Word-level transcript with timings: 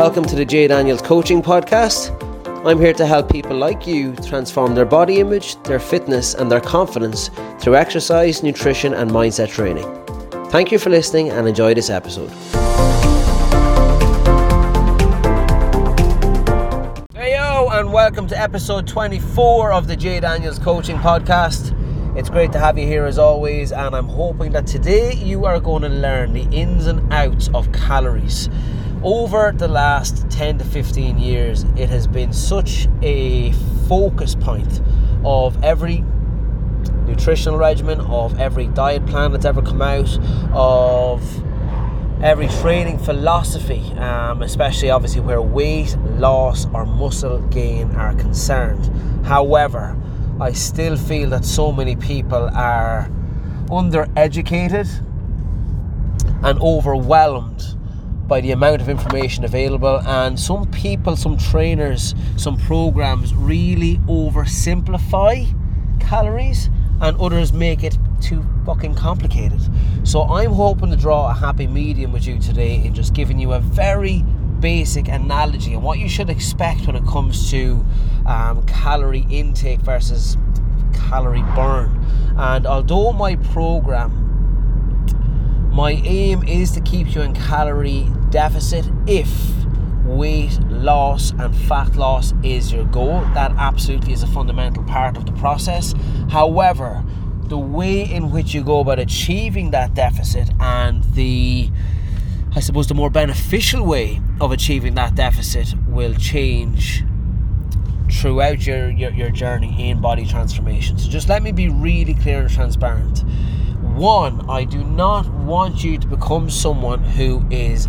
Welcome 0.00 0.24
to 0.28 0.34
the 0.34 0.46
Jay 0.46 0.66
Daniels 0.66 1.02
Coaching 1.02 1.42
Podcast. 1.42 2.08
I'm 2.66 2.80
here 2.80 2.94
to 2.94 3.04
help 3.04 3.30
people 3.30 3.54
like 3.54 3.86
you 3.86 4.16
transform 4.16 4.74
their 4.74 4.86
body 4.86 5.20
image, 5.20 5.62
their 5.64 5.78
fitness, 5.78 6.32
and 6.32 6.50
their 6.50 6.62
confidence 6.62 7.28
through 7.58 7.76
exercise, 7.76 8.42
nutrition, 8.42 8.94
and 8.94 9.10
mindset 9.10 9.50
training. 9.50 9.84
Thank 10.48 10.72
you 10.72 10.78
for 10.78 10.88
listening 10.88 11.28
and 11.28 11.46
enjoy 11.46 11.74
this 11.74 11.90
episode. 11.90 12.30
Hey 17.12 17.34
yo, 17.34 17.68
and 17.70 17.92
welcome 17.92 18.26
to 18.28 18.40
episode 18.40 18.88
24 18.88 19.70
of 19.70 19.86
the 19.86 19.96
Jay 19.96 20.18
Daniels 20.18 20.58
Coaching 20.58 20.96
Podcast. 20.96 21.76
It's 22.16 22.30
great 22.30 22.52
to 22.52 22.58
have 22.58 22.78
you 22.78 22.86
here 22.86 23.04
as 23.04 23.18
always, 23.18 23.70
and 23.70 23.94
I'm 23.94 24.08
hoping 24.08 24.52
that 24.52 24.66
today 24.66 25.12
you 25.12 25.44
are 25.44 25.60
going 25.60 25.82
to 25.82 25.90
learn 25.90 26.32
the 26.32 26.44
ins 26.44 26.86
and 26.86 27.12
outs 27.12 27.50
of 27.52 27.70
calories 27.72 28.48
over 29.02 29.52
the 29.56 29.68
last 29.68 30.28
10 30.30 30.58
to 30.58 30.64
15 30.64 31.18
years, 31.18 31.64
it 31.76 31.88
has 31.88 32.06
been 32.06 32.32
such 32.32 32.86
a 33.02 33.52
focus 33.88 34.34
point 34.34 34.80
of 35.24 35.62
every 35.64 36.04
nutritional 37.06 37.58
regimen, 37.58 38.00
of 38.02 38.38
every 38.38 38.66
diet 38.68 39.04
plan 39.06 39.32
that's 39.32 39.44
ever 39.44 39.62
come 39.62 39.80
out, 39.80 40.18
of 40.52 41.22
every 42.22 42.48
training 42.48 42.98
philosophy, 42.98 43.80
um, 43.94 44.42
especially 44.42 44.90
obviously 44.90 45.22
where 45.22 45.40
weight 45.40 45.96
loss 46.18 46.66
or 46.74 46.84
muscle 46.84 47.38
gain 47.48 47.90
are 47.92 48.14
concerned. 48.14 48.90
However, 49.24 49.96
I 50.40 50.52
still 50.52 50.96
feel 50.96 51.30
that 51.30 51.44
so 51.44 51.72
many 51.72 51.96
people 51.96 52.50
are 52.52 53.10
undereducated 53.70 54.88
and 56.42 56.60
overwhelmed 56.60 57.76
by 58.30 58.40
the 58.40 58.52
amount 58.52 58.80
of 58.80 58.88
information 58.88 59.42
available 59.42 60.00
and 60.06 60.38
some 60.38 60.64
people 60.70 61.16
some 61.16 61.36
trainers 61.36 62.14
some 62.36 62.56
programs 62.56 63.34
really 63.34 63.96
oversimplify 64.06 65.52
calories 66.00 66.70
and 67.00 67.20
others 67.20 67.52
make 67.52 67.82
it 67.82 67.98
too 68.20 68.44
fucking 68.64 68.94
complicated. 68.94 69.60
So 70.04 70.22
i'm 70.22 70.52
hoping 70.52 70.90
to 70.90 70.96
draw 70.96 71.28
a 71.28 71.34
happy 71.34 71.66
medium 71.66 72.12
with 72.12 72.24
you 72.24 72.38
today 72.38 72.76
in 72.76 72.94
just 72.94 73.14
giving 73.14 73.40
you 73.40 73.52
a 73.52 73.58
very 73.58 74.22
basic 74.60 75.08
analogy 75.08 75.74
and 75.74 75.82
what 75.82 75.98
you 75.98 76.08
should 76.08 76.30
expect 76.30 76.86
when 76.86 76.94
it 76.94 77.04
comes 77.06 77.50
to 77.50 77.84
um, 78.26 78.64
calorie 78.64 79.26
intake 79.28 79.80
versus 79.80 80.36
calorie 80.94 81.42
burn. 81.56 82.04
And 82.36 82.64
although 82.64 83.12
my 83.12 83.34
program 83.34 84.28
my 85.72 85.92
aim 86.04 86.44
is 86.44 86.70
to 86.72 86.80
keep 86.80 87.14
you 87.14 87.22
in 87.22 87.32
calorie 87.32 88.06
deficit 88.30 88.88
if 89.06 89.30
weight 90.04 90.58
loss 90.68 91.30
and 91.32 91.54
fat 91.54 91.94
loss 91.96 92.32
is 92.42 92.72
your 92.72 92.84
goal. 92.84 93.20
That 93.34 93.52
absolutely 93.52 94.12
is 94.12 94.22
a 94.22 94.26
fundamental 94.26 94.82
part 94.84 95.16
of 95.16 95.26
the 95.26 95.32
process. 95.32 95.94
However, 96.30 97.04
the 97.44 97.58
way 97.58 98.02
in 98.02 98.30
which 98.30 98.54
you 98.54 98.62
go 98.62 98.80
about 98.80 98.98
achieving 98.98 99.72
that 99.72 99.94
deficit 99.94 100.50
and 100.60 101.02
the 101.14 101.70
I 102.54 102.58
suppose 102.58 102.88
the 102.88 102.94
more 102.94 103.10
beneficial 103.10 103.86
way 103.86 104.20
of 104.40 104.50
achieving 104.50 104.96
that 104.96 105.14
deficit 105.14 105.72
will 105.86 106.14
change 106.14 107.04
throughout 108.10 108.66
your, 108.66 108.90
your, 108.90 109.12
your 109.12 109.30
journey 109.30 109.88
in 109.88 110.00
body 110.00 110.26
transformation. 110.26 110.98
So 110.98 111.08
just 111.08 111.28
let 111.28 111.44
me 111.44 111.52
be 111.52 111.68
really 111.68 112.14
clear 112.14 112.40
and 112.40 112.50
transparent. 112.50 113.22
One, 113.82 114.50
I 114.50 114.64
do 114.64 114.82
not 114.82 115.28
want 115.32 115.84
you 115.84 115.96
to 115.98 116.06
become 116.08 116.50
someone 116.50 117.04
who 117.04 117.46
is 117.50 117.88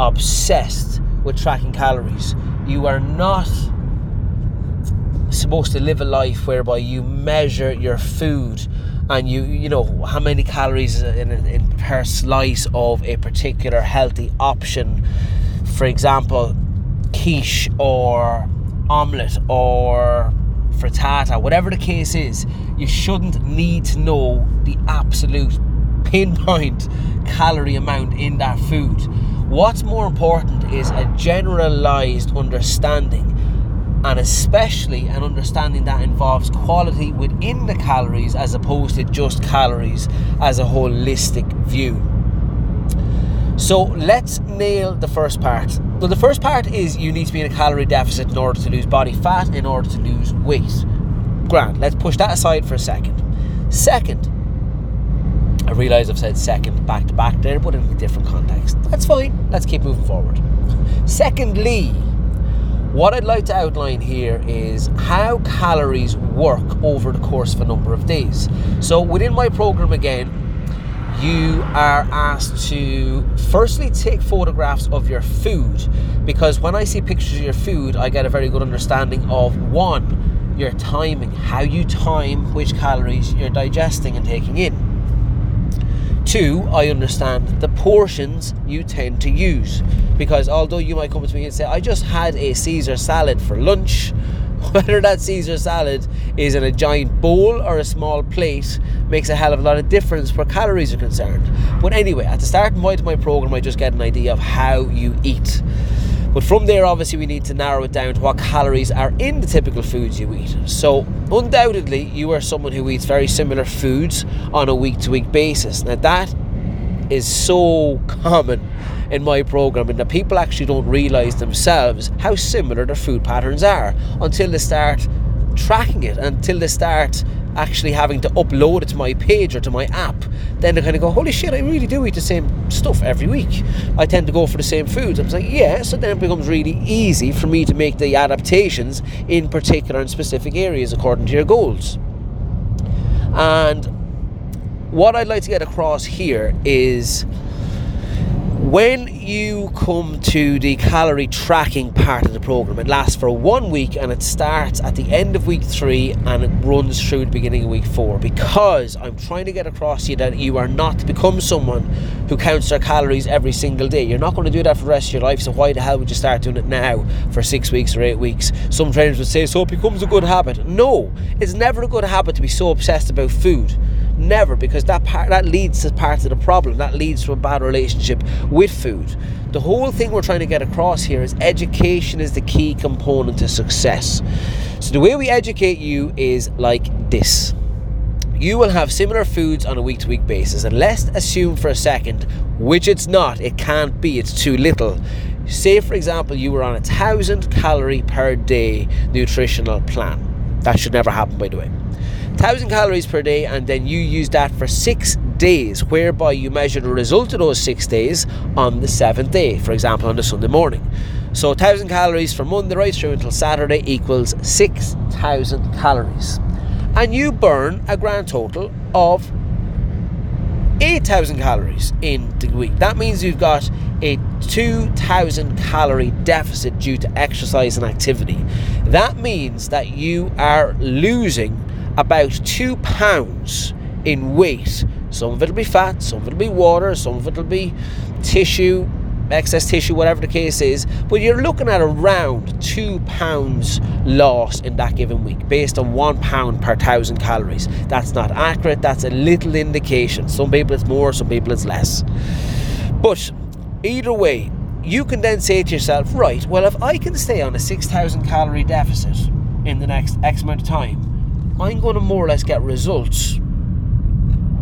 obsessed 0.00 1.00
with 1.24 1.36
tracking 1.40 1.72
calories. 1.72 2.34
You 2.66 2.86
are 2.86 3.00
not 3.00 3.48
supposed 5.30 5.72
to 5.72 5.80
live 5.80 6.00
a 6.00 6.04
life 6.04 6.46
whereby 6.46 6.78
you 6.78 7.02
measure 7.02 7.72
your 7.72 7.98
food 7.98 8.66
and 9.10 9.28
you 9.28 9.42
you 9.42 9.68
know 9.68 9.84
how 10.04 10.20
many 10.20 10.42
calories 10.42 11.02
in, 11.02 11.30
in 11.30 11.68
per 11.72 12.04
slice 12.04 12.66
of 12.72 13.02
a 13.02 13.16
particular 13.16 13.80
healthy 13.80 14.30
option 14.40 15.04
for 15.76 15.84
example 15.84 16.56
quiche 17.12 17.68
or 17.78 18.48
omelette 18.88 19.36
or 19.48 20.32
frittata, 20.74 21.40
whatever 21.40 21.70
the 21.70 21.76
case 21.76 22.14
is, 22.14 22.46
you 22.76 22.86
shouldn't 22.86 23.42
need 23.44 23.84
to 23.84 23.98
know 23.98 24.46
the 24.64 24.76
absolute 24.88 25.58
pinpoint 26.04 26.88
calorie 27.26 27.76
amount 27.76 28.12
in 28.14 28.38
that 28.38 28.58
food. 28.60 29.00
What's 29.48 29.82
more 29.82 30.06
important 30.06 30.72
is 30.72 30.90
a 30.90 31.04
generalized 31.16 32.36
understanding, 32.36 33.30
and 34.04 34.18
especially 34.18 35.06
an 35.06 35.22
understanding 35.22 35.84
that 35.84 36.02
involves 36.02 36.50
quality 36.50 37.12
within 37.12 37.66
the 37.66 37.74
calories 37.74 38.34
as 38.34 38.54
opposed 38.54 38.96
to 38.96 39.04
just 39.04 39.42
calories 39.42 40.08
as 40.40 40.58
a 40.58 40.64
holistic 40.64 41.50
view. 41.66 42.02
So 43.56 43.84
let's 43.84 44.40
nail 44.40 44.94
the 44.94 45.08
first 45.08 45.40
part. 45.40 45.78
Well, 46.00 46.08
the 46.08 46.16
first 46.16 46.40
part 46.40 46.66
is 46.66 46.96
you 46.96 47.12
need 47.12 47.26
to 47.28 47.32
be 47.32 47.40
in 47.40 47.52
a 47.52 47.54
calorie 47.54 47.86
deficit 47.86 48.30
in 48.30 48.36
order 48.36 48.60
to 48.60 48.70
lose 48.70 48.86
body 48.86 49.12
fat, 49.12 49.54
in 49.54 49.66
order 49.66 49.88
to 49.90 50.00
lose 50.00 50.34
weight. 50.34 50.84
Grand. 51.48 51.78
Let's 51.78 51.94
push 51.94 52.16
that 52.16 52.32
aside 52.32 52.66
for 52.66 52.74
a 52.74 52.78
second. 52.78 53.22
Second, 53.72 54.28
I 55.66 55.72
realise 55.72 56.10
I've 56.10 56.18
said 56.18 56.36
second 56.36 56.86
back 56.86 57.06
to 57.06 57.14
back 57.14 57.40
there, 57.40 57.58
but 57.58 57.74
in 57.74 57.82
a 57.82 57.94
different 57.94 58.28
context. 58.28 58.76
That's 58.84 59.06
fine. 59.06 59.48
Let's 59.50 59.64
keep 59.64 59.82
moving 59.82 60.04
forward. 60.04 60.40
Secondly, 61.06 61.88
what 62.92 63.12
I'd 63.12 63.24
like 63.24 63.46
to 63.46 63.54
outline 63.54 64.00
here 64.00 64.40
is 64.46 64.88
how 64.98 65.38
calories 65.38 66.16
work 66.16 66.82
over 66.82 67.12
the 67.12 67.18
course 67.18 67.54
of 67.54 67.60
a 67.62 67.64
number 67.64 67.92
of 67.92 68.06
days. 68.06 68.48
So 68.80 69.00
within 69.00 69.32
my 69.32 69.48
program 69.48 69.92
again, 69.92 70.30
you 71.20 71.62
are 71.68 72.06
asked 72.12 72.68
to 72.68 73.26
firstly 73.50 73.90
take 73.90 74.20
photographs 74.20 74.88
of 74.92 75.08
your 75.08 75.22
food 75.22 75.88
because 76.24 76.60
when 76.60 76.74
I 76.74 76.84
see 76.84 77.00
pictures 77.00 77.34
of 77.34 77.40
your 77.40 77.52
food, 77.52 77.96
I 77.96 78.10
get 78.10 78.26
a 78.26 78.28
very 78.28 78.48
good 78.48 78.62
understanding 78.62 79.28
of 79.30 79.56
one, 79.72 80.54
your 80.58 80.72
timing, 80.72 81.32
how 81.32 81.62
you 81.62 81.84
time 81.84 82.52
which 82.52 82.74
calories 82.74 83.32
you're 83.34 83.50
digesting 83.50 84.16
and 84.16 84.24
taking 84.26 84.58
in. 84.58 84.93
Two, 86.34 86.68
I 86.72 86.88
understand 86.88 87.60
the 87.60 87.68
portions 87.68 88.54
you 88.66 88.82
tend 88.82 89.20
to 89.20 89.30
use 89.30 89.82
because 90.18 90.48
although 90.48 90.78
you 90.78 90.96
might 90.96 91.12
come 91.12 91.24
to 91.24 91.32
me 91.32 91.44
and 91.44 91.54
say, 91.54 91.62
I 91.62 91.78
just 91.78 92.02
had 92.02 92.34
a 92.34 92.54
Caesar 92.54 92.96
salad 92.96 93.40
for 93.40 93.56
lunch 93.56 94.10
whether 94.72 95.00
that 95.00 95.20
Caesar 95.20 95.56
salad 95.56 96.04
is 96.36 96.56
in 96.56 96.64
a 96.64 96.72
giant 96.72 97.20
bowl 97.20 97.62
or 97.62 97.78
a 97.78 97.84
small 97.84 98.24
plate 98.24 98.80
makes 99.08 99.28
a 99.28 99.36
hell 99.36 99.52
of 99.52 99.60
a 99.60 99.62
lot 99.62 99.78
of 99.78 99.88
difference 99.88 100.36
where 100.36 100.44
calories 100.44 100.92
are 100.92 100.96
concerned. 100.96 101.48
But 101.80 101.92
anyway, 101.92 102.24
at 102.24 102.40
the 102.40 102.46
start 102.46 102.74
point 102.74 102.98
of 102.98 103.06
my 103.06 103.14
program, 103.14 103.54
I 103.54 103.60
just 103.60 103.78
get 103.78 103.92
an 103.92 104.02
idea 104.02 104.32
of 104.32 104.40
how 104.40 104.88
you 104.88 105.14
eat. 105.22 105.62
But 106.34 106.42
from 106.42 106.66
there, 106.66 106.84
obviously, 106.84 107.16
we 107.20 107.26
need 107.26 107.44
to 107.44 107.54
narrow 107.54 107.84
it 107.84 107.92
down 107.92 108.12
to 108.14 108.20
what 108.20 108.36
calories 108.36 108.90
are 108.90 109.12
in 109.20 109.40
the 109.40 109.46
typical 109.46 109.82
foods 109.82 110.18
you 110.18 110.34
eat. 110.34 110.56
So, 110.66 111.06
undoubtedly, 111.30 112.02
you 112.06 112.32
are 112.32 112.40
someone 112.40 112.72
who 112.72 112.90
eats 112.90 113.04
very 113.04 113.28
similar 113.28 113.64
foods 113.64 114.24
on 114.52 114.68
a 114.68 114.74
week 114.74 114.98
to 115.02 115.12
week 115.12 115.30
basis. 115.30 115.84
Now, 115.84 115.94
that 115.94 116.34
is 117.08 117.24
so 117.24 118.00
common 118.08 118.68
in 119.12 119.22
my 119.22 119.44
program 119.44 119.88
and 119.88 119.98
that 120.00 120.08
people 120.08 120.36
actually 120.36 120.66
don't 120.66 120.88
realize 120.88 121.36
themselves 121.36 122.10
how 122.18 122.34
similar 122.34 122.84
their 122.84 122.96
food 122.96 123.22
patterns 123.22 123.62
are 123.62 123.94
until 124.20 124.50
they 124.50 124.58
start 124.58 125.06
tracking 125.54 126.02
it 126.02 126.18
until 126.18 126.58
they 126.58 126.68
start 126.68 127.24
actually 127.56 127.92
having 127.92 128.20
to 128.20 128.28
upload 128.30 128.82
it 128.82 128.88
to 128.88 128.96
my 128.96 129.14
page 129.14 129.54
or 129.54 129.60
to 129.60 129.70
my 129.70 129.84
app 129.86 130.16
then 130.58 130.74
they 130.74 130.82
kind 130.82 130.96
of 130.96 131.00
go 131.00 131.10
holy 131.10 131.30
shit 131.30 131.52
I 131.54 131.60
really 131.60 131.86
do 131.86 132.06
eat 132.06 132.14
the 132.14 132.20
same 132.20 132.70
stuff 132.70 133.02
every 133.02 133.26
week. 133.26 133.62
I 133.98 134.06
tend 134.06 134.26
to 134.26 134.32
go 134.32 134.46
for 134.46 134.56
the 134.56 134.62
same 134.62 134.86
foods. 134.86 135.18
I'm 135.18 135.28
like 135.28 135.50
yeah. 135.50 135.82
So 135.82 135.96
then 135.96 136.16
it 136.16 136.20
becomes 136.20 136.48
really 136.48 136.78
easy 136.84 137.32
for 137.32 137.46
me 137.46 137.64
to 137.64 137.74
make 137.74 137.98
the 137.98 138.16
adaptations 138.16 139.02
in 139.28 139.48
particular 139.48 140.00
and 140.00 140.10
specific 140.10 140.56
areas 140.56 140.92
according 140.92 141.26
to 141.26 141.32
your 141.32 141.44
goals. 141.44 141.98
And 143.34 143.84
what 144.90 145.16
I'd 145.16 145.28
like 145.28 145.42
to 145.42 145.50
get 145.50 145.62
across 145.62 146.04
here 146.04 146.54
is 146.64 147.26
when 148.70 149.08
you 149.08 149.70
come 149.76 150.18
to 150.20 150.58
the 150.58 150.74
calorie 150.76 151.26
tracking 151.26 151.92
part 151.92 152.24
of 152.24 152.32
the 152.32 152.40
program, 152.40 152.78
it 152.78 152.88
lasts 152.88 153.14
for 153.14 153.30
one 153.30 153.68
week 153.68 153.94
and 153.94 154.10
it 154.10 154.22
starts 154.22 154.80
at 154.80 154.96
the 154.96 155.12
end 155.12 155.36
of 155.36 155.46
week 155.46 155.62
three 155.62 156.12
and 156.24 156.42
it 156.42 156.48
runs 156.64 157.06
through 157.06 157.26
the 157.26 157.30
beginning 157.30 157.64
of 157.64 157.68
week 157.68 157.84
four. 157.84 158.18
Because 158.18 158.96
I'm 158.96 159.16
trying 159.16 159.44
to 159.44 159.52
get 159.52 159.66
across 159.66 160.06
to 160.06 160.12
you 160.12 160.16
that 160.16 160.38
you 160.38 160.56
are 160.56 160.66
not 160.66 160.98
to 161.00 161.04
become 161.04 161.42
someone 161.42 161.82
who 162.30 162.38
counts 162.38 162.70
their 162.70 162.78
calories 162.78 163.26
every 163.26 163.52
single 163.52 163.86
day. 163.86 164.02
You're 164.02 164.18
not 164.18 164.34
going 164.34 164.46
to 164.46 164.50
do 164.50 164.62
that 164.62 164.78
for 164.78 164.84
the 164.84 164.90
rest 164.90 165.08
of 165.08 165.12
your 165.12 165.22
life, 165.22 165.40
so 165.40 165.52
why 165.52 165.74
the 165.74 165.82
hell 165.82 165.98
would 165.98 166.08
you 166.08 166.16
start 166.16 166.40
doing 166.40 166.56
it 166.56 166.64
now 166.64 167.04
for 167.32 167.42
six 167.42 167.70
weeks 167.70 167.94
or 167.94 168.02
eight 168.02 168.18
weeks? 168.18 168.50
Some 168.70 168.92
trainers 168.92 169.18
would 169.18 169.28
say, 169.28 169.44
so 169.44 169.60
it 169.60 169.68
becomes 169.68 170.02
a 170.02 170.06
good 170.06 170.24
habit. 170.24 170.66
No, 170.66 171.12
it's 171.38 171.52
never 171.52 171.82
a 171.82 171.88
good 171.88 172.04
habit 172.04 172.34
to 172.36 172.42
be 172.42 172.48
so 172.48 172.70
obsessed 172.70 173.10
about 173.10 173.30
food 173.30 173.76
Never, 174.24 174.56
because 174.56 174.84
that 174.84 175.04
part 175.04 175.28
that 175.28 175.44
leads 175.44 175.82
to 175.82 175.92
part 175.92 176.24
of 176.24 176.30
the 176.30 176.36
problem. 176.36 176.78
That 176.78 176.94
leads 176.94 177.24
to 177.24 177.32
a 177.32 177.36
bad 177.36 177.62
relationship 177.62 178.22
with 178.50 178.70
food. 178.70 179.16
The 179.52 179.60
whole 179.60 179.92
thing 179.92 180.10
we're 180.10 180.22
trying 180.22 180.40
to 180.40 180.46
get 180.46 180.62
across 180.62 181.02
here 181.02 181.22
is 181.22 181.34
education 181.40 182.20
is 182.20 182.32
the 182.32 182.40
key 182.40 182.74
component 182.74 183.38
to 183.40 183.48
success. 183.48 184.22
So 184.80 184.92
the 184.92 185.00
way 185.00 185.14
we 185.14 185.28
educate 185.28 185.78
you 185.78 186.12
is 186.16 186.50
like 186.52 187.10
this. 187.10 187.54
You 188.36 188.58
will 188.58 188.70
have 188.70 188.92
similar 188.92 189.24
foods 189.24 189.64
on 189.64 189.78
a 189.78 189.82
week 189.82 190.00
to 190.00 190.08
week 190.08 190.26
basis, 190.26 190.64
and 190.64 190.78
let's 190.78 191.04
assume 191.14 191.56
for 191.56 191.68
a 191.68 191.74
second, 191.74 192.24
which 192.58 192.88
it's 192.88 193.06
not, 193.06 193.40
it 193.40 193.56
can't 193.56 194.00
be, 194.00 194.18
it's 194.18 194.42
too 194.42 194.56
little. 194.56 194.98
Say, 195.46 195.80
for 195.80 195.94
example, 195.94 196.34
you 196.34 196.50
were 196.50 196.62
on 196.62 196.76
a 196.76 196.80
thousand 196.80 197.50
calorie 197.50 198.02
per 198.02 198.36
day 198.36 198.88
nutritional 199.12 199.82
plan. 199.82 200.58
That 200.62 200.80
should 200.80 200.94
never 200.94 201.10
happen, 201.10 201.36
by 201.38 201.48
the 201.48 201.58
way. 201.58 201.70
1000 202.36 202.68
calories 202.68 203.06
per 203.06 203.22
day 203.22 203.46
and 203.46 203.66
then 203.66 203.86
you 203.86 203.98
use 203.98 204.28
that 204.30 204.50
for 204.52 204.66
six 204.66 205.16
days 205.36 205.84
whereby 205.84 206.32
you 206.32 206.50
measure 206.50 206.80
the 206.80 206.88
result 206.88 207.32
of 207.32 207.38
those 207.38 207.60
six 207.60 207.86
days 207.86 208.26
on 208.56 208.80
the 208.80 208.88
seventh 208.88 209.30
day 209.30 209.58
for 209.58 209.72
example 209.72 210.08
on 210.08 210.16
the 210.16 210.22
sunday 210.22 210.48
morning. 210.48 210.84
So 211.32 211.48
1000 211.50 211.88
calories 211.88 212.34
from 212.34 212.48
monday 212.48 212.74
right 212.74 212.94
through 212.94 213.12
until 213.12 213.30
saturday 213.30 213.82
equals 213.86 214.34
6000 214.42 215.72
calories. 215.74 216.38
And 216.96 217.14
you 217.14 217.32
burn 217.32 217.82
a 217.88 217.96
grand 217.96 218.28
total 218.28 218.70
of 218.94 219.30
8000 220.80 221.38
calories 221.38 221.92
in 222.02 222.36
the 222.40 222.48
week. 222.48 222.76
That 222.78 222.96
means 222.96 223.22
you've 223.22 223.38
got 223.38 223.70
a 224.02 224.18
2000 224.42 225.56
calorie 225.56 226.10
deficit 226.24 226.78
due 226.78 226.96
to 226.98 227.18
exercise 227.18 227.76
and 227.76 227.86
activity. 227.86 228.44
That 228.86 229.16
means 229.16 229.68
that 229.68 229.90
you 229.90 230.32
are 230.36 230.74
losing 230.74 231.60
about 231.96 232.32
two 232.44 232.76
pounds 232.76 233.74
in 234.04 234.36
weight. 234.36 234.84
Some 235.10 235.32
of 235.32 235.42
it'll 235.42 235.54
be 235.54 235.64
fat, 235.64 236.02
some 236.02 236.22
of 236.22 236.26
it'll 236.26 236.38
be 236.38 236.48
water, 236.48 236.94
some 236.94 237.16
of 237.16 237.26
it'll 237.26 237.44
be 237.44 237.72
tissue, 238.22 238.88
excess 239.30 239.68
tissue, 239.68 239.94
whatever 239.94 240.20
the 240.20 240.26
case 240.26 240.60
is. 240.60 240.86
But 241.08 241.20
you're 241.20 241.42
looking 241.42 241.68
at 241.68 241.80
around 241.80 242.60
two 242.62 243.00
pounds 243.00 243.80
loss 244.04 244.60
in 244.60 244.76
that 244.76 244.96
given 244.96 245.24
week 245.24 245.48
based 245.48 245.78
on 245.78 245.92
one 245.92 246.20
pound 246.20 246.62
per 246.62 246.76
thousand 246.76 247.18
calories. 247.18 247.68
That's 247.86 248.12
not 248.12 248.30
accurate, 248.30 248.82
that's 248.82 249.04
a 249.04 249.10
little 249.10 249.54
indication. 249.54 250.28
Some 250.28 250.50
people 250.50 250.74
it's 250.74 250.86
more, 250.86 251.12
some 251.12 251.28
people 251.28 251.52
it's 251.52 251.64
less. 251.64 252.02
But 253.00 253.30
either 253.82 254.12
way, 254.12 254.50
you 254.82 255.04
can 255.04 255.20
then 255.22 255.40
say 255.40 255.62
to 255.62 255.70
yourself, 255.70 256.14
right, 256.14 256.44
well, 256.46 256.66
if 256.66 256.82
I 256.82 256.98
can 256.98 257.14
stay 257.14 257.40
on 257.40 257.54
a 257.54 257.58
6,000 257.58 258.24
calorie 258.26 258.64
deficit 258.64 259.16
in 259.64 259.78
the 259.78 259.86
next 259.86 260.18
X 260.22 260.42
amount 260.42 260.62
of 260.62 260.68
time, 260.68 261.13
I'm 261.60 261.80
going 261.80 261.94
to 261.94 262.00
more 262.00 262.24
or 262.24 262.28
less 262.28 262.42
get 262.42 262.62
results 262.62 263.38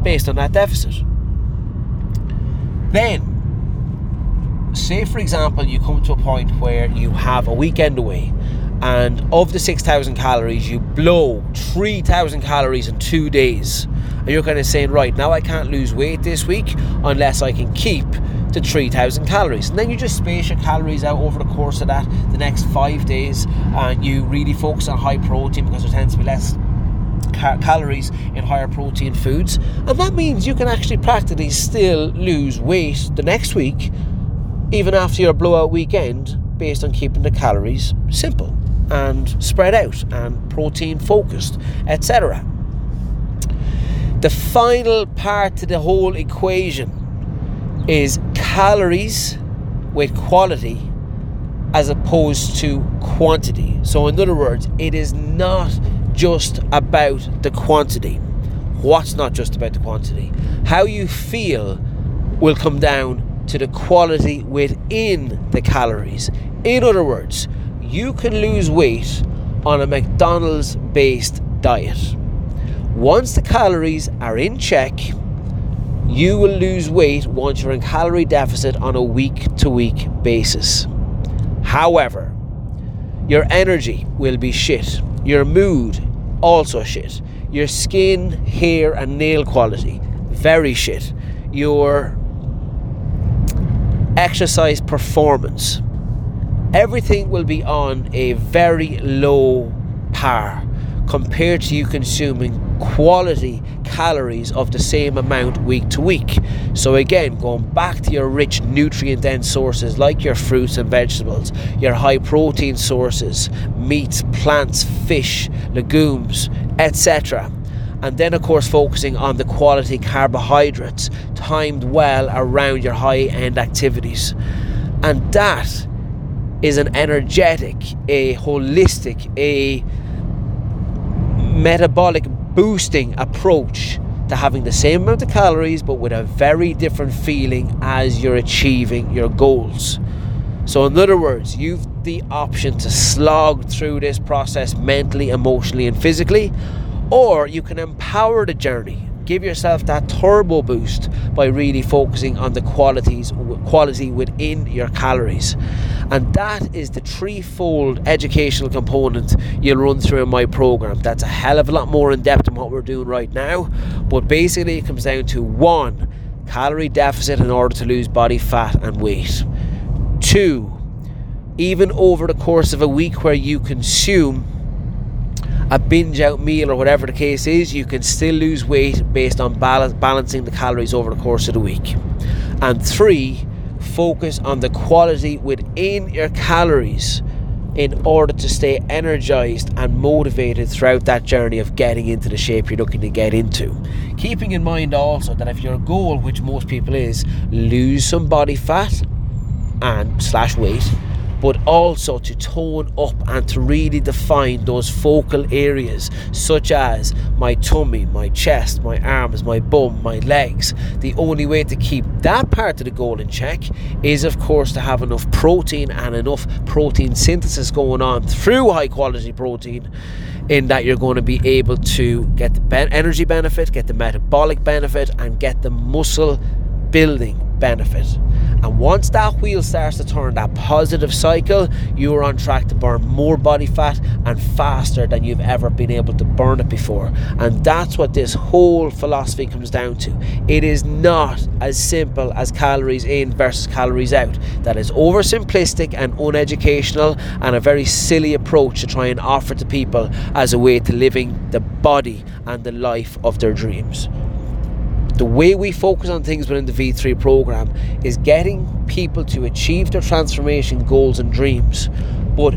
based 0.03 0.29
on 0.29 0.37
that 0.37 0.53
deficit. 0.53 0.95
Then, 2.93 4.71
say 4.75 5.05
for 5.07 5.19
example, 5.19 5.65
you 5.65 5.81
come 5.81 6.03
to 6.03 6.13
a 6.13 6.17
point 6.17 6.51
where 6.61 6.87
you 6.87 7.11
have 7.11 7.49
a 7.49 7.55
weekend 7.55 7.99
away, 7.99 8.33
and 8.83 9.27
of 9.33 9.53
the 9.53 9.59
6,000 9.59 10.17
calories, 10.17 10.69
you 10.69 10.81
blow 10.81 11.43
3,000 11.55 12.43
calories 12.43 12.89
in 12.89 12.99
two 12.99 13.31
days. 13.31 13.85
And 13.85 14.29
you're 14.29 14.43
kind 14.43 14.59
of 14.59 14.67
saying, 14.67 14.91
right, 14.91 15.17
now 15.17 15.31
I 15.33 15.41
can't 15.41 15.71
lose 15.71 15.95
weight 15.95 16.23
this 16.23 16.47
week 16.47 16.75
unless 17.05 17.43
I 17.43 17.53
can 17.53 17.73
keep 17.75 18.07
to 18.53 18.61
3,000 18.61 19.25
calories. 19.25 19.71
And 19.71 19.79
then 19.79 19.89
you 19.89 19.97
just 19.97 20.17
space 20.17 20.51
your 20.51 20.59
calories 20.59 21.05
out 21.05 21.19
over 21.19 21.39
the 21.39 21.45
course 21.47 21.81
of 21.81 21.89
that, 21.89 22.05
the 22.33 22.39
next 22.39 22.65
five 22.67 23.07
days, 23.07 23.47
and 23.75 24.05
you 24.05 24.25
really 24.25 24.53
focus 24.53 24.89
on 24.89 24.99
high 24.99 25.19
protein 25.19 25.65
because 25.65 25.85
there 25.85 25.93
tends 25.93 26.15
to 26.15 26.19
be 26.19 26.25
less 26.25 26.57
ca- 27.43 27.59
calories 27.59 28.11
in 28.37 28.45
higher 28.45 28.69
protein 28.69 29.13
foods, 29.15 29.57
and 29.57 29.99
that 29.99 30.15
means 30.15 30.47
you 30.47 30.55
can 30.55 30.69
actually 30.69 30.97
practically 30.99 31.51
still 31.51 32.07
lose 32.11 32.61
weight 32.61 33.11
the 33.17 33.23
next 33.23 33.57
week, 33.57 33.91
even 34.71 34.95
after 34.95 35.23
your 35.23 35.33
blowout 35.33 35.73
weekend, 35.73 36.39
based 36.57 36.85
on 36.85 36.93
keeping 36.93 37.23
the 37.23 37.31
calories 37.31 37.95
simple 38.11 38.57
and 38.91 39.43
spread 39.43 39.75
out 39.75 40.05
and 40.13 40.51
protein 40.51 40.99
focused, 40.99 41.59
etc. 41.89 42.47
The 44.21 44.31
final 44.31 45.07
part 45.07 45.57
to 45.57 45.67
the 45.67 45.81
whole 45.81 46.15
equation 46.15 46.91
is 47.89 48.21
calories 48.35 49.37
with 49.93 50.17
quality 50.17 50.81
as 51.75 51.89
opposed 51.89 52.57
to 52.59 52.81
quantity. 53.01 53.81
So, 53.83 54.07
in 54.07 54.21
other 54.21 54.35
words, 54.35 54.69
it 54.79 54.95
is 54.95 55.13
not 55.13 55.73
just 56.23 56.59
about 56.71 57.19
the 57.43 57.51
quantity. 57.51 58.15
What's 58.81 59.15
not 59.15 59.33
just 59.33 59.57
about 59.57 59.73
the 59.73 59.81
quantity? 59.81 60.31
How 60.65 60.85
you 60.85 61.09
feel 61.09 61.81
will 62.41 62.55
come 62.55 62.79
down 62.79 63.45
to 63.49 63.59
the 63.59 63.67
quality 63.67 64.45
within 64.45 65.51
the 65.51 65.61
calories. 65.61 66.31
In 66.63 66.85
other 66.85 67.03
words, 67.03 67.49
you 67.81 68.13
can 68.13 68.37
lose 68.37 68.71
weight 68.71 69.25
on 69.67 69.81
a 69.81 69.87
McDonald's 69.89 70.77
based 70.77 71.43
diet. 71.61 72.15
Once 72.95 73.35
the 73.35 73.43
calories 73.43 74.09
are 74.21 74.39
in 74.39 74.59
check, 74.59 74.97
you 76.07 76.39
will 76.39 76.57
lose 76.57 76.89
weight 76.89 77.27
once 77.27 77.65
you're 77.65 77.73
in 77.73 77.81
calorie 77.81 78.25
deficit 78.25 78.77
on 78.77 78.95
a 78.95 79.03
week 79.03 79.57
to 79.57 79.69
week 79.69 80.07
basis. 80.23 80.87
However, 81.65 82.33
your 83.27 83.45
energy 83.51 84.07
will 84.19 84.37
be 84.37 84.53
shit 84.53 85.01
your 85.25 85.45
mood, 85.45 86.01
also 86.43 86.83
shit. 86.83 87.23
Your 87.51 87.67
skin, 87.67 88.33
hair, 88.47 88.93
and 88.93 89.17
nail 89.17 89.45
quality, 89.45 90.01
very 90.31 90.75
shit. 90.75 91.13
Your 91.53 92.19
exercise 94.17 94.81
performance, 94.81 95.81
everything 96.75 97.31
will 97.31 97.45
be 97.45 97.63
on 97.63 98.11
a 98.13 98.35
very 98.35 98.99
low 98.99 99.73
par 100.13 100.63
compared 101.13 101.61
to 101.61 101.77
you 101.77 101.85
consuming 101.85 102.59
quality 102.79 103.63
calories 103.85 104.51
of 104.53 104.73
the 104.73 104.79
same 104.79 105.19
amount 105.19 105.59
week 105.59 105.87
to 105.91 106.01
week. 106.01 106.39
So, 106.73 106.95
again, 106.95 107.37
going 107.37 107.69
back 107.75 108.01
to 108.05 108.13
your 108.13 108.31
rich 108.31 108.63
nutrient 108.63 109.21
dense 109.21 109.47
sources 109.47 109.99
like 109.99 110.25
your 110.25 110.35
fruits 110.35 110.79
and 110.79 110.89
vegetables, 110.89 111.53
your 111.79 111.93
high 111.93 112.17
protein 112.17 112.79
sources, 112.79 113.51
meats, 113.77 114.23
plants, 114.33 114.85
fish, 115.07 115.51
legumes, 115.75 116.49
etc. 116.79 117.53
And 118.01 118.17
then, 118.17 118.33
of 118.33 118.41
course, 118.41 118.67
focusing 118.67 119.15
on 119.15 119.37
the 119.37 119.45
quality 119.45 119.99
carbohydrates 119.99 121.11
timed 121.35 121.85
well 121.85 122.31
around 122.35 122.85
your 122.85 122.95
high 122.95 123.25
end 123.25 123.59
activities. 123.59 124.35
And 125.03 125.31
that 125.35 125.69
is 126.63 126.79
an 126.79 126.97
energetic, 126.97 127.77
a 128.09 128.35
holistic, 128.37 129.31
a 129.39 129.85
metabolic 131.63 132.25
boosting 132.55 133.15
approach 133.19 133.99
to 134.29 134.37
having 134.37 134.65
the 134.65 134.73
same 134.73 135.03
amount 135.03 135.23
of 135.23 135.29
calories 135.31 135.83
but 135.83 135.95
with 135.95 136.13
a 136.13 136.25
very 136.25 136.75
different 136.75 137.13
feeling 137.13 137.79
as 137.83 138.23
you're 138.23 138.37
achieving 138.37 139.11
your 139.13 139.29
goals. 139.29 139.99
So, 140.65 140.87
in 140.87 140.99
other 140.99 141.17
words, 141.17 141.57
you've 141.57 141.87
the 142.05 142.23
option 142.31 142.77
to 142.79 142.91
slog 142.91 143.69
through 143.69 144.01
this 144.01 144.19
process 144.19 144.77
mentally, 144.77 145.31
emotionally, 145.31 145.87
and 145.87 146.01
physically, 146.01 146.53
or 147.11 147.47
you 147.47 147.63
can 147.63 147.79
empower 147.79 148.47
the 148.47 148.55
journey 148.55 149.09
give 149.25 149.45
yourself 149.45 149.87
that 149.87 150.09
turbo 150.09 150.63
boost 150.63 151.09
by 151.35 151.47
really 151.47 151.83
focusing 151.83 152.37
on 152.39 152.53
the 152.53 152.63
qualities 152.63 153.33
quality 153.67 154.11
within 154.11 154.67
your 154.67 154.89
calories. 154.89 155.57
And 156.11 156.33
that 156.35 156.75
is 156.75 156.91
the 156.91 157.01
threefold 157.01 158.07
educational 158.07 158.69
component 158.69 159.35
you'll 159.63 159.79
run 159.79 160.01
through 160.01 160.23
in 160.23 160.29
my 160.29 160.47
program. 160.47 160.99
That's 161.01 161.23
a 161.23 161.27
hell 161.27 161.59
of 161.59 161.69
a 161.69 161.73
lot 161.73 161.89
more 161.89 162.13
in 162.13 162.23
depth 162.23 162.45
than 162.45 162.55
what 162.55 162.71
we're 162.71 162.83
doing 162.83 163.09
right 163.09 163.33
now 163.33 163.71
but 164.13 164.29
basically 164.29 164.77
it 164.77 164.87
comes 164.87 165.05
down 165.05 165.25
to 165.25 165.43
one 165.43 166.07
calorie 166.47 166.91
deficit 166.91 167.41
in 167.41 167.51
order 167.51 167.75
to 167.75 167.87
lose 167.87 168.09
body 168.09 168.37
fat 168.37 168.75
and 168.83 169.01
weight. 169.01 169.43
Two 170.21 170.71
even 171.59 171.93
over 171.93 172.27
the 172.27 172.35
course 172.35 172.73
of 172.73 172.81
a 172.81 172.89
week 172.89 173.25
where 173.25 173.35
you 173.35 173.59
consume 173.61 174.45
a 175.73 175.79
binge 175.79 176.21
out 176.21 176.39
meal 176.39 176.71
or 176.71 176.77
whatever 176.77 177.07
the 177.07 177.13
case 177.15 177.47
is, 177.47 177.73
you 177.73 177.87
can 177.87 178.03
still 178.03 178.35
lose 178.35 178.63
weight 178.63 179.11
based 179.11 179.41
on 179.41 179.59
balance, 179.59 179.95
balancing 179.95 180.45
the 180.45 180.51
calories 180.51 180.93
over 180.93 181.15
the 181.15 181.23
course 181.23 181.49
of 181.49 181.55
the 181.55 181.61
week. 181.61 181.97
And 182.61 182.87
three, 182.87 183.47
focus 183.81 184.39
on 184.41 184.61
the 184.61 184.69
quality 184.69 185.39
within 185.39 186.11
your 186.11 186.29
calories 186.29 187.23
in 187.75 187.99
order 188.05 188.35
to 188.35 188.49
stay 188.51 188.81
energized 188.91 189.73
and 189.79 189.97
motivated 189.97 190.69
throughout 190.69 191.07
that 191.07 191.23
journey 191.23 191.59
of 191.59 191.75
getting 191.75 192.07
into 192.07 192.29
the 192.29 192.37
shape 192.37 192.69
you're 192.69 192.77
looking 192.77 193.01
to 193.01 193.09
get 193.09 193.33
into. 193.33 193.75
Keeping 194.19 194.53
in 194.53 194.63
mind 194.63 194.93
also 194.93 195.33
that 195.33 195.49
if 195.49 195.63
your 195.63 195.79
goal, 195.79 196.19
which 196.19 196.43
most 196.43 196.69
people 196.69 196.95
is, 196.95 197.25
lose 197.51 198.05
some 198.05 198.29
body 198.29 198.57
fat 198.57 198.93
and 199.81 200.23
slash 200.23 200.55
weight, 200.55 200.87
but 201.43 201.59
also 201.67 202.21
to 202.21 202.37
tone 202.37 202.91
up 202.97 203.15
and 203.29 203.49
to 203.49 203.61
really 203.61 203.99
define 203.99 204.65
those 204.65 204.89
focal 204.89 205.45
areas, 205.53 206.09
such 206.31 206.71
as 206.71 207.13
my 207.37 207.55
tummy, 207.57 208.07
my 208.07 208.29
chest, 208.29 208.83
my 208.85 208.99
arms, 209.01 209.43
my 209.43 209.59
bum, 209.59 210.01
my 210.05 210.21
legs. 210.21 210.73
The 211.01 211.13
only 211.15 211.45
way 211.45 211.65
to 211.65 211.75
keep 211.75 212.05
that 212.21 212.53
part 212.53 212.81
of 212.81 212.85
the 212.85 212.93
goal 212.93 213.21
in 213.21 213.29
check 213.29 213.61
is, 214.05 214.23
of 214.23 214.39
course, 214.39 214.71
to 214.73 214.81
have 214.81 215.03
enough 215.03 215.31
protein 215.33 215.91
and 215.91 216.15
enough 216.15 216.47
protein 216.65 217.17
synthesis 217.17 217.73
going 217.73 218.01
on 218.01 218.23
through 218.23 218.71
high 218.71 218.89
quality 218.89 219.33
protein 219.33 219.91
in 220.49 220.69
that 220.69 220.85
you're 220.85 220.97
going 220.97 221.17
to 221.17 221.23
be 221.23 221.41
able 221.45 221.77
to 221.77 222.25
get 222.37 222.55
the 222.55 222.89
energy 222.93 223.25
benefit, 223.25 223.73
get 223.73 223.89
the 223.89 223.95
metabolic 223.95 224.63
benefit, 224.63 225.11
and 225.19 225.41
get 225.41 225.63
the 225.63 225.71
muscle 225.71 226.39
building 226.91 227.39
benefit. 227.59 228.07
And 228.63 228.79
once 228.79 229.11
that 229.11 229.35
wheel 229.41 229.63
starts 229.63 229.97
to 229.97 230.05
turn, 230.05 230.35
that 230.35 230.55
positive 230.55 231.13
cycle, 231.13 231.69
you 231.97 232.15
are 232.15 232.23
on 232.23 232.37
track 232.37 232.69
to 232.69 232.77
burn 232.77 233.07
more 233.07 233.37
body 233.37 233.67
fat 233.67 234.01
and 234.25 234.41
faster 234.41 235.07
than 235.07 235.25
you've 235.25 235.41
ever 235.41 235.69
been 235.69 235.91
able 235.91 236.15
to 236.15 236.25
burn 236.25 236.61
it 236.61 236.69
before. 236.69 237.13
And 237.39 237.65
that's 237.65 237.99
what 237.99 238.15
this 238.15 238.35
whole 238.35 238.91
philosophy 238.91 239.47
comes 239.47 239.69
down 239.69 239.97
to. 239.97 240.17
It 240.47 240.63
is 240.63 240.85
not 240.85 241.47
as 241.61 241.77
simple 241.77 242.33
as 242.35 242.53
calories 242.53 243.05
in 243.05 243.33
versus 243.33 243.67
calories 243.67 244.13
out. 244.13 244.39
That 244.63 244.77
is 244.77 244.93
oversimplistic 244.93 245.93
and 245.95 246.15
uneducational 246.15 247.19
and 247.41 247.57
a 247.57 247.61
very 247.61 247.85
silly 247.85 248.33
approach 248.35 248.81
to 248.81 248.87
try 248.87 249.07
and 249.07 249.19
offer 249.19 249.57
to 249.57 249.67
people 249.67 250.09
as 250.35 250.53
a 250.53 250.59
way 250.59 250.79
to 250.79 250.93
living 250.95 251.51
the 251.51 251.61
body 251.61 252.25
and 252.47 252.63
the 252.63 252.73
life 252.73 253.19
of 253.25 253.41
their 253.41 253.53
dreams 253.53 254.09
the 255.17 255.25
way 255.25 255.55
we 255.55 255.73
focus 255.73 256.09
on 256.09 256.23
things 256.23 256.49
within 256.49 256.67
the 256.67 256.73
V3 256.73 257.21
program 257.21 257.73
is 258.03 258.17
getting 258.17 258.87
people 258.87 259.25
to 259.27 259.45
achieve 259.45 259.91
their 259.91 260.01
transformation 260.01 260.85
goals 260.85 261.19
and 261.19 261.33
dreams, 261.33 261.89
but 262.37 262.55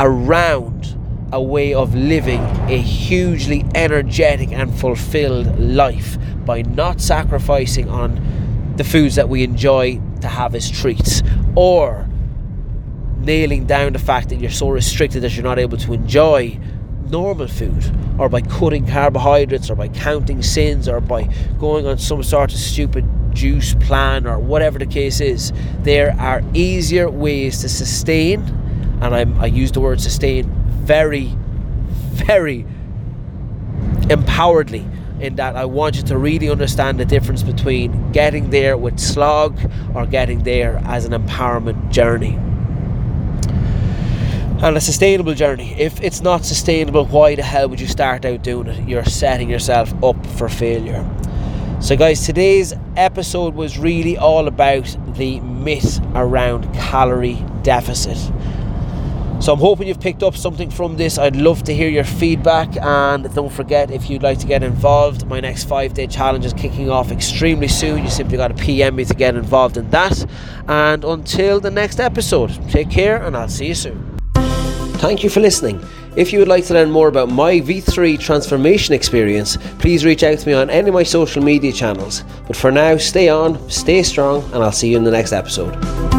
around 0.00 0.96
a 1.32 1.42
way 1.42 1.74
of 1.74 1.94
living 1.94 2.40
a 2.40 2.78
hugely 2.78 3.64
energetic 3.74 4.50
and 4.52 4.74
fulfilled 4.78 5.58
life 5.58 6.16
by 6.46 6.62
not 6.62 7.00
sacrificing 7.00 7.88
on 7.90 8.74
the 8.76 8.84
foods 8.84 9.16
that 9.16 9.28
we 9.28 9.42
enjoy 9.42 10.00
to 10.22 10.28
have 10.28 10.54
as 10.54 10.70
treats 10.70 11.22
or 11.54 12.08
nailing 13.18 13.66
down 13.66 13.92
the 13.92 13.98
fact 13.98 14.30
that 14.30 14.36
you're 14.36 14.50
so 14.50 14.70
restricted 14.70 15.22
that 15.22 15.34
you're 15.34 15.44
not 15.44 15.58
able 15.58 15.76
to 15.76 15.92
enjoy 15.92 16.58
normal 17.10 17.48
food 17.48 17.92
or 18.18 18.28
by 18.28 18.40
cutting 18.40 18.86
carbohydrates 18.86 19.70
or 19.70 19.74
by 19.74 19.88
counting 19.88 20.42
sins 20.42 20.88
or 20.88 21.00
by 21.00 21.24
going 21.58 21.86
on 21.86 21.98
some 21.98 22.22
sort 22.22 22.52
of 22.52 22.58
stupid 22.58 23.04
juice 23.32 23.74
plan 23.74 24.26
or 24.26 24.38
whatever 24.38 24.78
the 24.78 24.86
case 24.86 25.20
is. 25.20 25.52
There 25.80 26.14
are 26.18 26.42
easier 26.54 27.10
ways 27.10 27.60
to 27.60 27.68
sustain, 27.68 28.40
and 29.00 29.14
I'm, 29.14 29.38
I 29.38 29.46
use 29.46 29.72
the 29.72 29.80
word 29.80 30.00
sustain 30.00 30.50
very, 30.84 31.32
very 31.88 32.66
empoweredly 34.10 34.84
in 35.20 35.36
that 35.36 35.56
I 35.56 35.64
want 35.64 35.96
you 35.96 36.02
to 36.04 36.18
really 36.18 36.48
understand 36.48 36.98
the 37.00 37.04
difference 37.04 37.42
between 37.42 38.12
getting 38.12 38.50
there 38.50 38.76
with 38.76 38.98
slog 38.98 39.58
or 39.94 40.06
getting 40.06 40.44
there 40.44 40.80
as 40.84 41.04
an 41.04 41.12
empowerment 41.12 41.90
journey 41.90 42.38
and 44.60 44.76
a 44.76 44.80
sustainable 44.80 45.34
journey. 45.34 45.74
If 45.78 46.00
it's 46.02 46.20
not 46.20 46.44
sustainable, 46.44 47.04
why 47.06 47.36
the 47.36 47.42
hell 47.42 47.68
would 47.68 47.80
you 47.80 47.86
start 47.86 48.24
out 48.24 48.42
doing 48.42 48.66
it? 48.66 48.88
You're 48.88 49.04
setting 49.04 49.48
yourself 49.48 49.92
up 50.02 50.24
for 50.26 50.48
failure. 50.48 51.08
So, 51.80 51.96
guys, 51.96 52.26
today's 52.26 52.74
episode 52.96 53.54
was 53.54 53.78
really 53.78 54.18
all 54.18 54.48
about 54.48 54.96
the 55.14 55.38
myth 55.40 56.00
around 56.16 56.72
calorie 56.74 57.44
deficit. 57.62 58.18
So, 59.40 59.52
I'm 59.52 59.60
hoping 59.60 59.86
you've 59.86 60.00
picked 60.00 60.24
up 60.24 60.34
something 60.34 60.70
from 60.70 60.96
this. 60.96 61.18
I'd 61.18 61.36
love 61.36 61.62
to 61.64 61.74
hear 61.74 61.88
your 61.88 62.02
feedback. 62.02 62.76
And 62.78 63.32
don't 63.32 63.52
forget, 63.52 63.92
if 63.92 64.10
you'd 64.10 64.24
like 64.24 64.40
to 64.40 64.46
get 64.48 64.64
involved, 64.64 65.28
my 65.28 65.38
next 65.38 65.64
five 65.68 65.94
day 65.94 66.08
challenge 66.08 66.44
is 66.44 66.52
kicking 66.52 66.90
off 66.90 67.12
extremely 67.12 67.68
soon. 67.68 68.02
You 68.02 68.10
simply 68.10 68.36
got 68.36 68.48
to 68.48 68.54
PM 68.54 68.96
me 68.96 69.04
to 69.04 69.14
get 69.14 69.36
involved 69.36 69.76
in 69.76 69.88
that. 69.90 70.26
And 70.66 71.04
until 71.04 71.60
the 71.60 71.70
next 71.70 72.00
episode, 72.00 72.50
take 72.70 72.90
care 72.90 73.24
and 73.24 73.36
I'll 73.36 73.48
see 73.48 73.68
you 73.68 73.76
soon. 73.76 74.07
Thank 74.98 75.22
you 75.22 75.30
for 75.30 75.38
listening. 75.38 75.80
If 76.16 76.32
you 76.32 76.40
would 76.40 76.48
like 76.48 76.64
to 76.66 76.74
learn 76.74 76.90
more 76.90 77.06
about 77.06 77.30
my 77.30 77.60
V3 77.60 78.18
transformation 78.18 78.96
experience, 78.96 79.56
please 79.78 80.04
reach 80.04 80.24
out 80.24 80.38
to 80.38 80.46
me 80.48 80.54
on 80.54 80.70
any 80.70 80.88
of 80.88 80.94
my 80.94 81.04
social 81.04 81.40
media 81.40 81.72
channels. 81.72 82.24
But 82.48 82.56
for 82.56 82.72
now, 82.72 82.96
stay 82.96 83.28
on, 83.28 83.70
stay 83.70 84.02
strong, 84.02 84.42
and 84.52 84.56
I'll 84.56 84.72
see 84.72 84.90
you 84.90 84.96
in 84.96 85.04
the 85.04 85.12
next 85.12 85.32
episode. 85.32 86.17